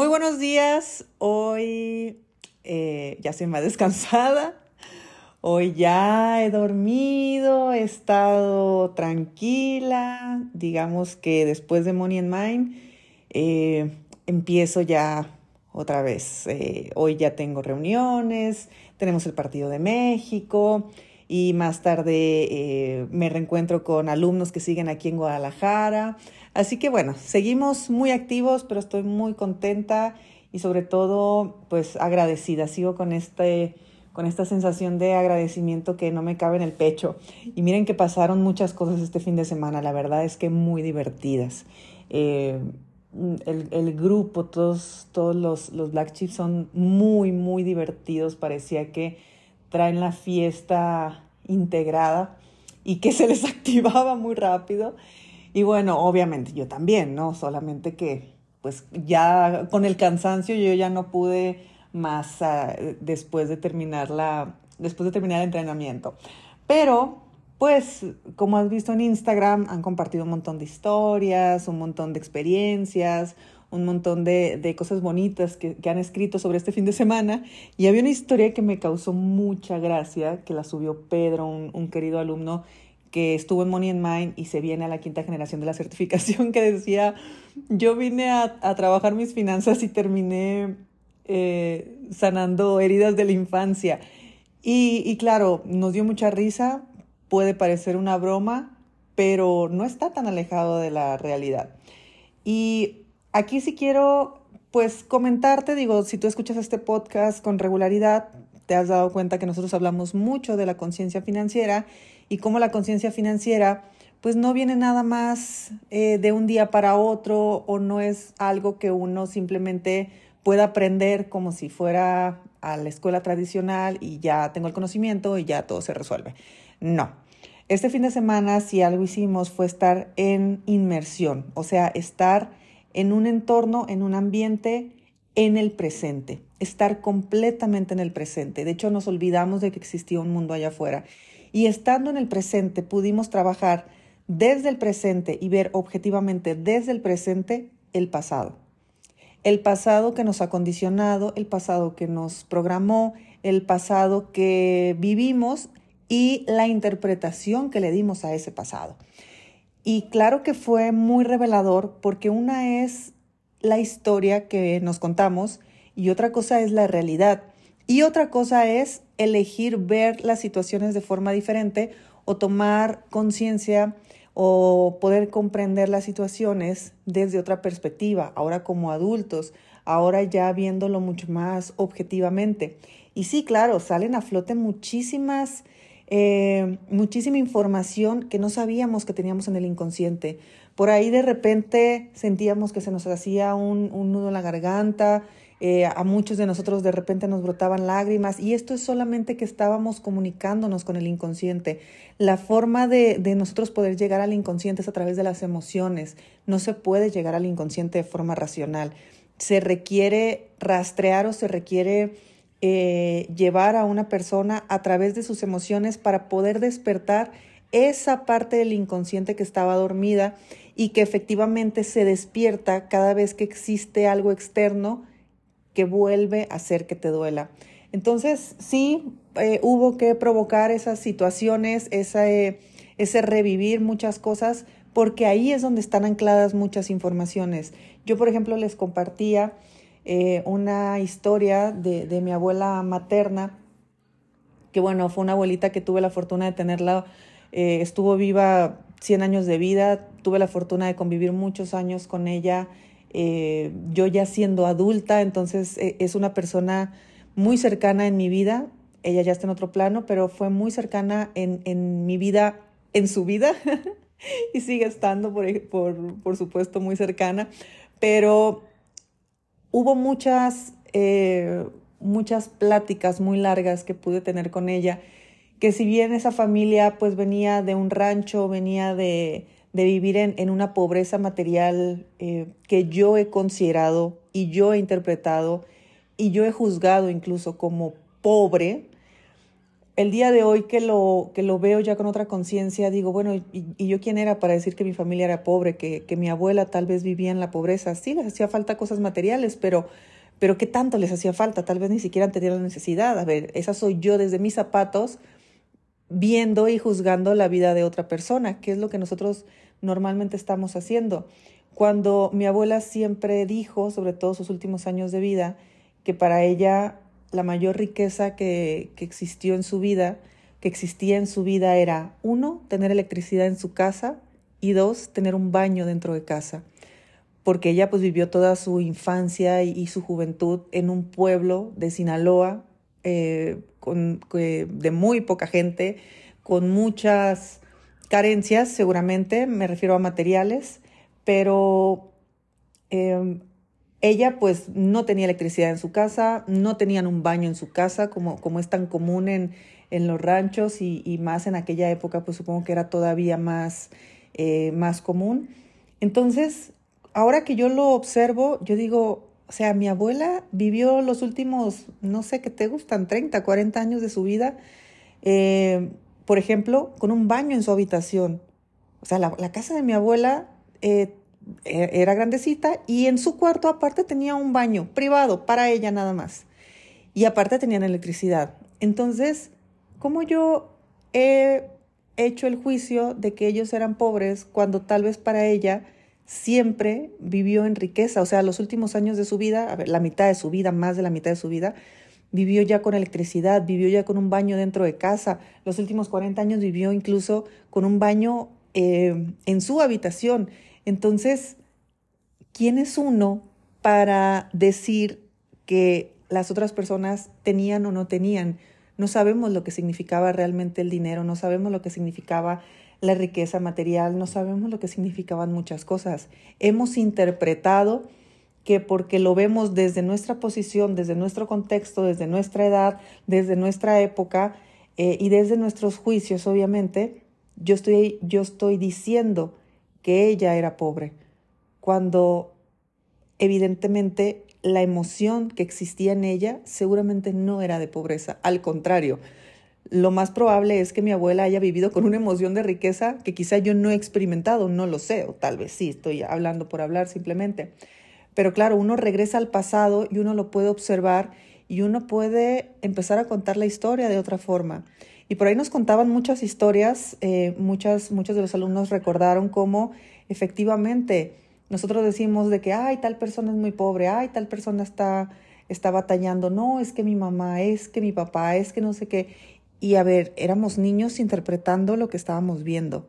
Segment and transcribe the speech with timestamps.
[0.00, 1.04] Muy buenos días.
[1.18, 2.16] Hoy
[2.64, 4.54] eh, ya soy más descansada.
[5.42, 10.42] Hoy ya he dormido, he estado tranquila.
[10.54, 12.76] Digamos que después de Money and Mind
[13.28, 13.90] eh,
[14.24, 15.38] empiezo ya
[15.70, 16.46] otra vez.
[16.46, 20.90] Eh, hoy ya tengo reuniones, tenemos el partido de México
[21.32, 26.16] y más tarde me reencuentro con alumnos que siguen aquí en Guadalajara.
[26.54, 30.16] Así que bueno, seguimos muy activos, pero estoy muy contenta
[30.50, 32.66] y sobre todo pues agradecida.
[32.66, 33.76] Sigo con este
[34.12, 37.14] con esta sensación de agradecimiento que no me cabe en el pecho.
[37.54, 40.82] Y miren que pasaron muchas cosas este fin de semana, la verdad es que muy
[40.82, 41.64] divertidas.
[42.08, 42.58] Eh,
[43.46, 48.34] el, grupo, todos, todos los, los Black Chips son muy, muy divertidos.
[48.34, 49.18] Parecía que
[49.70, 52.36] traen la fiesta integrada
[52.84, 54.94] y que se les activaba muy rápido.
[55.52, 57.34] Y bueno, obviamente yo también, ¿no?
[57.34, 63.56] Solamente que pues ya con el cansancio yo ya no pude más ah, después de
[63.56, 66.14] terminar la después de terminar el entrenamiento.
[66.66, 67.18] Pero
[67.58, 72.18] pues como has visto en Instagram han compartido un montón de historias, un montón de
[72.18, 73.34] experiencias,
[73.70, 77.44] un montón de, de cosas bonitas que, que, han escrito sobre este fin de semana.
[77.76, 81.88] Y había una historia que me causó mucha gracia, que la subió Pedro, un, un
[81.88, 82.64] querido alumno
[83.10, 85.74] que estuvo en Money and Mind y se viene a la quinta generación de la
[85.74, 87.14] certificación que decía,
[87.68, 90.76] yo vine a, a trabajar mis finanzas y terminé
[91.26, 94.00] eh, sanando heridas de la infancia.
[94.62, 96.82] Y, y claro, nos dio mucha risa,
[97.28, 98.76] puede parecer una broma,
[99.14, 101.70] pero no está tan alejado de la realidad.
[102.44, 102.99] Y
[103.32, 108.28] aquí sí quiero, pues, comentarte, digo, si tú escuchas este podcast con regularidad,
[108.66, 111.86] te has dado cuenta que nosotros hablamos mucho de la conciencia financiera
[112.28, 113.82] y cómo la conciencia financiera
[114.20, 118.78] pues no viene nada más eh, de un día para otro o no es algo
[118.78, 120.10] que uno simplemente
[120.42, 125.44] pueda aprender como si fuera a la escuela tradicional y ya tengo el conocimiento y
[125.44, 126.34] ya todo se resuelve.
[126.80, 127.10] No.
[127.68, 132.50] Este fin de semana si algo hicimos fue estar en inmersión, o sea, estar
[132.92, 134.92] en un entorno, en un ambiente,
[135.34, 138.64] en el presente, estar completamente en el presente.
[138.64, 141.04] De hecho, nos olvidamos de que existía un mundo allá afuera
[141.52, 143.86] y estando en el presente pudimos trabajar
[144.28, 148.56] desde el presente y ver objetivamente desde el presente el pasado.
[149.42, 155.70] El pasado que nos ha condicionado, el pasado que nos programó, el pasado que vivimos
[156.08, 158.96] y la interpretación que le dimos a ese pasado.
[159.82, 163.12] Y claro que fue muy revelador porque una es
[163.60, 165.60] la historia que nos contamos
[165.94, 167.42] y otra cosa es la realidad.
[167.86, 171.90] Y otra cosa es elegir ver las situaciones de forma diferente
[172.24, 173.96] o tomar conciencia
[174.34, 179.52] o poder comprender las situaciones desde otra perspectiva, ahora como adultos,
[179.84, 182.78] ahora ya viéndolo mucho más objetivamente.
[183.14, 185.64] Y sí, claro, salen a flote muchísimas,
[186.12, 190.40] eh, muchísima información que no sabíamos que teníamos en el inconsciente.
[190.74, 195.22] Por ahí de repente sentíamos que se nos hacía un, nudo en la garganta,
[195.60, 199.44] eh, a muchos de nosotros de repente nos brotaban lágrimas y esto es solamente que
[199.44, 201.80] estábamos comunicándonos con el inconsciente.
[202.18, 206.16] La forma de, de, nosotros poder llegar al inconsciente es a través de las emociones.
[206.46, 208.94] No se puede llegar al inconsciente de forma racional.
[209.38, 212.14] Se requiere rastrear o se requiere
[212.62, 217.32] eh, llevar a una persona a través de sus emociones para poder despertar
[217.72, 220.34] esa parte del inconsciente que estaba dormida
[220.74, 225.04] y que efectivamente se despierta cada vez que existe algo externo
[225.74, 227.50] que vuelve a hacer que te duela.
[227.92, 229.04] Entonces, sí,
[229.36, 236.04] eh, hubo que provocar esas situaciones, ese revivir muchas cosas, porque ahí es donde están
[236.04, 237.72] ancladas muchas informaciones.
[238.04, 239.54] Yo, por ejemplo, les compartía
[240.04, 243.58] eh, una historia de, de, mi abuela materna,
[244.72, 247.04] que bueno, fue una abuelita que tuve la fortuna de tenerla,
[247.52, 252.28] eh, estuvo viva 100 años de vida, tuve la fortuna de convivir muchos años con
[252.28, 252.68] ella
[253.12, 256.94] eh, yo ya siendo adulta, entonces eh, es una persona
[257.34, 258.68] muy cercana en mi vida,
[259.02, 262.60] ella ya está en otro plano, pero fue muy cercana en, en mi vida,
[262.92, 263.52] en su vida,
[264.54, 267.48] y sigue estando, por, por, por, supuesto, muy cercana,
[267.98, 268.62] pero
[269.70, 271.66] hubo muchas, eh,
[272.00, 275.00] muchas pláticas muy largas que pude tener con ella,
[275.58, 280.34] que si bien esa familia pues venía de un rancho, venía de, de vivir en,
[280.38, 285.64] en una pobreza material eh, que yo he considerado y yo he interpretado
[286.16, 288.89] y yo he juzgado incluso como pobre,
[290.00, 293.34] el día de hoy que lo, que lo veo ya con otra conciencia, digo, bueno,
[293.34, 296.64] ¿y, yo quién era para decir que mi familia era pobre, que, que, mi abuela
[296.64, 297.94] tal vez vivía en la pobreza?
[297.94, 299.88] Sí, les hacía falta cosas materiales, pero,
[300.38, 301.66] pero ¿qué tanto les hacía falta?
[301.66, 303.18] Tal vez ni siquiera tenían la necesidad.
[303.18, 305.18] A ver, esa soy yo desde mis zapatos,
[306.08, 309.44] viendo y juzgando la vida de otra persona, que es lo que nosotros
[309.82, 311.28] normalmente estamos haciendo.
[311.74, 315.58] Cuando mi abuela siempre dijo, sobre todo sus últimos años de vida,
[316.04, 316.99] que para ella
[317.32, 320.18] la mayor riqueza que, que existió en su vida,
[320.60, 324.20] que existía en su vida era, uno, tener electricidad en su casa
[324.60, 326.62] y dos, tener un baño dentro de casa.
[327.42, 332.64] Porque ella pues vivió toda su infancia y, su juventud en un pueblo de Sinaloa,
[333.02, 335.96] eh, con, de muy poca gente,
[336.42, 337.60] con muchas
[338.10, 340.80] carencias seguramente, me refiero a materiales,
[341.24, 342.12] pero
[342.90, 343.40] em,
[344.02, 348.08] ella pues no tenía electricidad en su casa, no tenían un baño en su casa
[348.10, 349.52] como, como es tan común en,
[349.90, 353.90] en los ranchos y, más en aquella época pues supongo que era todavía más,
[354.34, 355.50] eh, más común.
[356.00, 356.72] Entonces,
[357.12, 362.22] ahora que yo lo observo, yo digo, o sea, mi abuela vivió los últimos, no
[362.22, 364.56] sé qué te gustan, 30, 40 años de su vida,
[365.22, 365.90] eh,
[366.24, 368.40] por ejemplo, con un baño en su habitación.
[369.02, 370.48] O sea, la, casa de mi abuela
[370.82, 371.14] eh,
[371.64, 376.44] era grandecita y en su cuarto aparte tenía un baño privado para ella nada más.
[377.14, 378.54] Y aparte tenían electricidad.
[378.78, 379.50] Entonces,
[379.98, 380.76] ¿cómo yo
[381.12, 381.64] he
[382.16, 385.84] hecho el juicio de que ellos eran pobres cuando tal vez para ella
[386.26, 388.22] siempre vivió en riqueza?
[388.22, 391.02] O sea, los últimos años de su vida, la mitad de su vida, más de
[391.02, 391.74] la mitad de su vida,
[392.32, 395.40] vivió ya con electricidad, vivió ya con un baño dentro de casa.
[395.64, 400.48] Los últimos 40 años vivió incluso con un baño eh, en su habitación.
[400.84, 401.56] Entonces,
[402.52, 403.42] ¿quién es uno
[403.82, 405.28] para decir
[405.66, 408.58] que las otras personas tenían o no tenían?
[408.96, 412.62] No sabemos lo que significaba realmente el dinero, no sabemos lo que significaba
[413.00, 416.28] la riqueza material, no sabemos lo que significaban muchas cosas.
[416.58, 418.04] Hemos interpretado
[418.64, 424.00] que porque lo vemos desde nuestra posición, desde nuestro contexto, desde nuestra edad, desde nuestra
[424.00, 424.54] época
[424.96, 427.22] eh, y desde nuestros juicios, obviamente,
[427.56, 429.54] yo estoy, yo estoy diciendo
[430.02, 431.12] que ella era pobre,
[431.80, 432.54] cuando
[433.38, 439.18] evidentemente la emoción que existía en ella seguramente no era de pobreza, al contrario,
[439.88, 443.34] lo más probable es que mi abuela haya vivido con una emoción de riqueza que
[443.34, 446.80] quizá yo no he experimentado, no lo sé, o tal vez sí, estoy hablando por
[446.80, 447.72] hablar simplemente.
[448.34, 451.30] Pero claro, uno regresa al pasado y uno lo puede observar
[451.66, 454.84] y uno puede empezar a contar la historia de otra forma.
[455.30, 459.92] Y por ahí nos contaban muchas historias, eh, muchas, muchos de los alumnos recordaron cómo
[460.28, 461.36] efectivamente
[461.68, 465.30] nosotros decimos de que, ay, tal persona es muy pobre, ay, tal persona está,
[465.68, 469.06] está batallando, no, es que mi mamá, es que mi papá, es que no sé
[469.06, 469.36] qué.
[469.78, 473.06] Y a ver, éramos niños interpretando lo que estábamos viendo.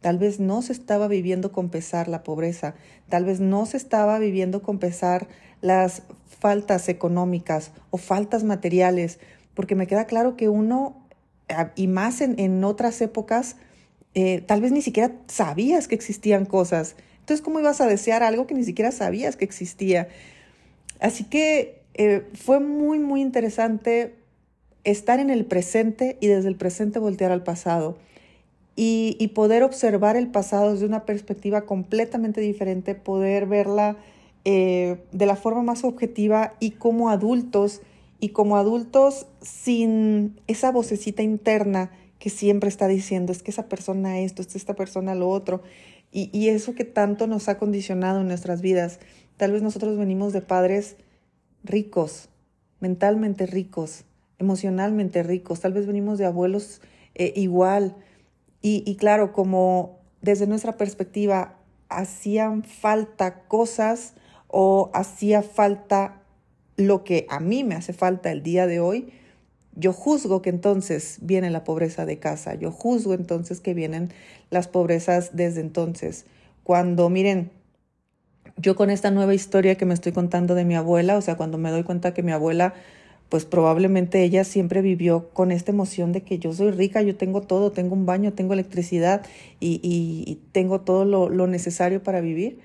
[0.00, 2.76] Tal vez no se estaba viviendo con pesar la pobreza,
[3.10, 5.28] tal vez no se estaba viviendo con pesar
[5.60, 9.20] las faltas económicas o faltas materiales,
[9.52, 11.07] porque me queda claro que uno
[11.74, 13.56] y más en, otras épocas,
[14.14, 16.96] eh, tal vez ni siquiera sabías que existían cosas.
[17.20, 20.08] Entonces, ¿cómo ibas a desear algo que ni siquiera sabías que existía?
[21.00, 24.14] Así que eh, fue muy, muy interesante
[24.84, 27.98] estar en el presente y desde el presente voltear al pasado.
[28.80, 33.96] Y, poder observar el pasado desde una perspectiva completamente diferente, poder verla
[34.44, 37.82] eh, de la forma más objetiva y como adultos
[38.20, 44.18] y como adultos sin esa vocecita interna que siempre está diciendo, es que esa persona
[44.18, 45.62] esto, es esta persona lo otro,
[46.10, 48.98] y, y eso que tanto nos ha condicionado en nuestras vidas.
[49.36, 50.96] Tal vez nosotros venimos de padres
[51.62, 52.28] ricos,
[52.80, 54.04] mentalmente ricos,
[54.38, 56.80] emocionalmente ricos, tal vez venimos de abuelos
[57.14, 57.96] eh, igual,
[58.60, 61.56] y, y claro, como desde nuestra perspectiva
[61.88, 64.14] hacían falta cosas
[64.48, 66.17] o hacía falta
[66.78, 69.12] lo que a mí me hace falta el día de hoy,
[69.74, 74.12] yo juzgo que entonces viene la pobreza de casa, yo juzgo entonces que vienen
[74.48, 76.24] las pobrezas desde entonces.
[76.64, 77.50] Cuando, miren,
[78.56, 81.58] yo con esta nueva historia que me estoy contando de mi abuela, o sea, cuando
[81.58, 82.74] me doy cuenta que mi abuela,
[83.28, 87.42] pues probablemente ella siempre vivió con esta emoción de que yo soy rica, yo tengo
[87.42, 89.26] todo, tengo un baño, tengo electricidad
[89.60, 92.60] y, tengo todo lo, necesario para vivir.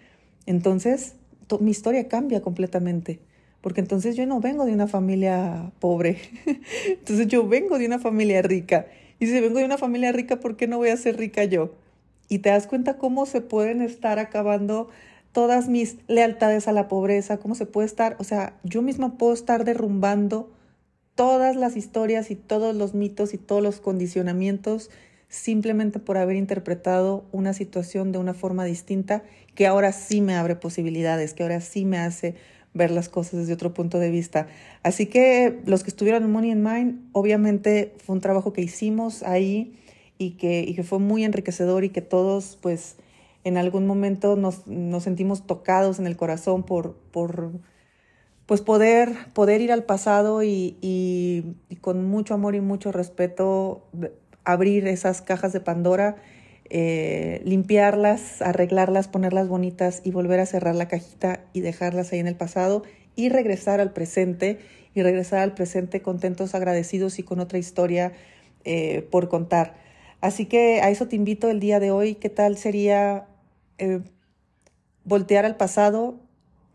[0.45, 1.15] Entonces,
[1.59, 3.19] mi historia cambia completamente
[3.63, 6.17] porque entonces yo no vengo de una familia pobre,
[6.89, 8.87] entonces yo vengo de una familia rica.
[9.19, 11.73] Y si vengo de una familia rica, ¿por qué no voy a ser rica yo?
[12.27, 14.89] Y te das cuenta cómo se pueden estar acabando
[15.31, 19.33] todas mis lealtades a la pobreza, cómo se puede estar, o sea, yo misma puedo
[19.33, 20.51] estar derrumbando
[21.15, 24.89] todas las historias y todos los mitos y todos los condicionamientos
[25.29, 29.23] simplemente por haber interpretado una situación de una forma distinta
[29.55, 32.35] que ahora sí me abre posibilidades, que ahora sí me hace
[32.73, 34.47] ver las cosas desde otro punto de vista.
[34.81, 39.23] Así que los que estuvieron en Money and Mind, obviamente fue un trabajo que hicimos
[39.23, 39.79] ahí
[40.17, 42.97] y que, y que fue muy enriquecedor y que todos pues
[43.43, 47.51] en algún momento nos, nos sentimos tocados en el corazón por, por
[48.45, 53.85] pues poder, poder ir al pasado y, y, con mucho amor y mucho respeto
[54.43, 56.17] abrir esas cajas de Pandora,
[56.69, 62.27] eh, limpiarlas, arreglarlas, ponerlas bonitas y volver a cerrar la cajita y dejarlas ahí en
[62.27, 62.83] el pasado
[63.15, 64.59] y regresar al presente
[64.95, 68.13] y regresar al presente contentos, agradecidos y con otra historia
[68.63, 69.75] eh, por contar.
[70.21, 72.15] Así que a eso te invito el día de hoy.
[72.15, 73.27] ¿Qué tal sería
[73.77, 73.99] eh,
[75.03, 76.19] voltear al pasado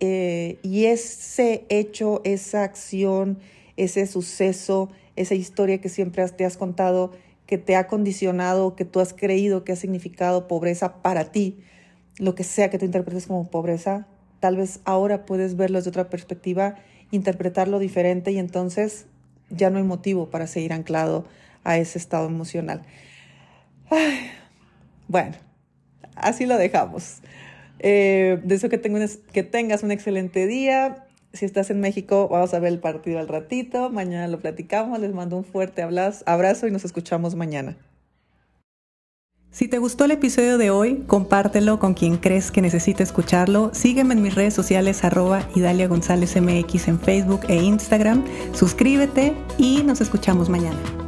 [0.01, 3.41] y ese hecho, esa acción,
[3.77, 7.13] ese suceso, esa historia que siempre te has contado,
[7.49, 11.59] que te ha condicionado, que tú has creído que ha significado pobreza para ti,
[12.19, 14.07] lo que sea que tú interpretes como pobreza,
[14.39, 16.77] tal vez ahora puedes verlo desde otra perspectiva,
[17.11, 19.07] interpretarlo diferente y entonces
[19.49, 21.25] ya no hay motivo para seguir anclado
[21.65, 22.83] a ese estado emocional.
[25.09, 25.37] bueno,
[26.17, 27.21] así lo dejamos.
[27.79, 28.79] Eh, deseo que,
[29.33, 31.08] que tengas un excelente día.
[31.33, 33.91] Si estás en México, vamos a ver el partido al ratito.
[33.91, 34.99] Mañana lo platicamos.
[34.99, 37.77] Les mando un fuerte abrazo y nos escuchamos mañana.
[39.51, 43.71] Si te gustó el episodio de hoy, compártelo con quien crees que necesite escucharlo.
[43.73, 48.25] Sígueme en mis redes sociales arroba Idalia González MX en Facebook e Instagram.
[48.53, 51.08] Suscríbete y nos escuchamos mañana.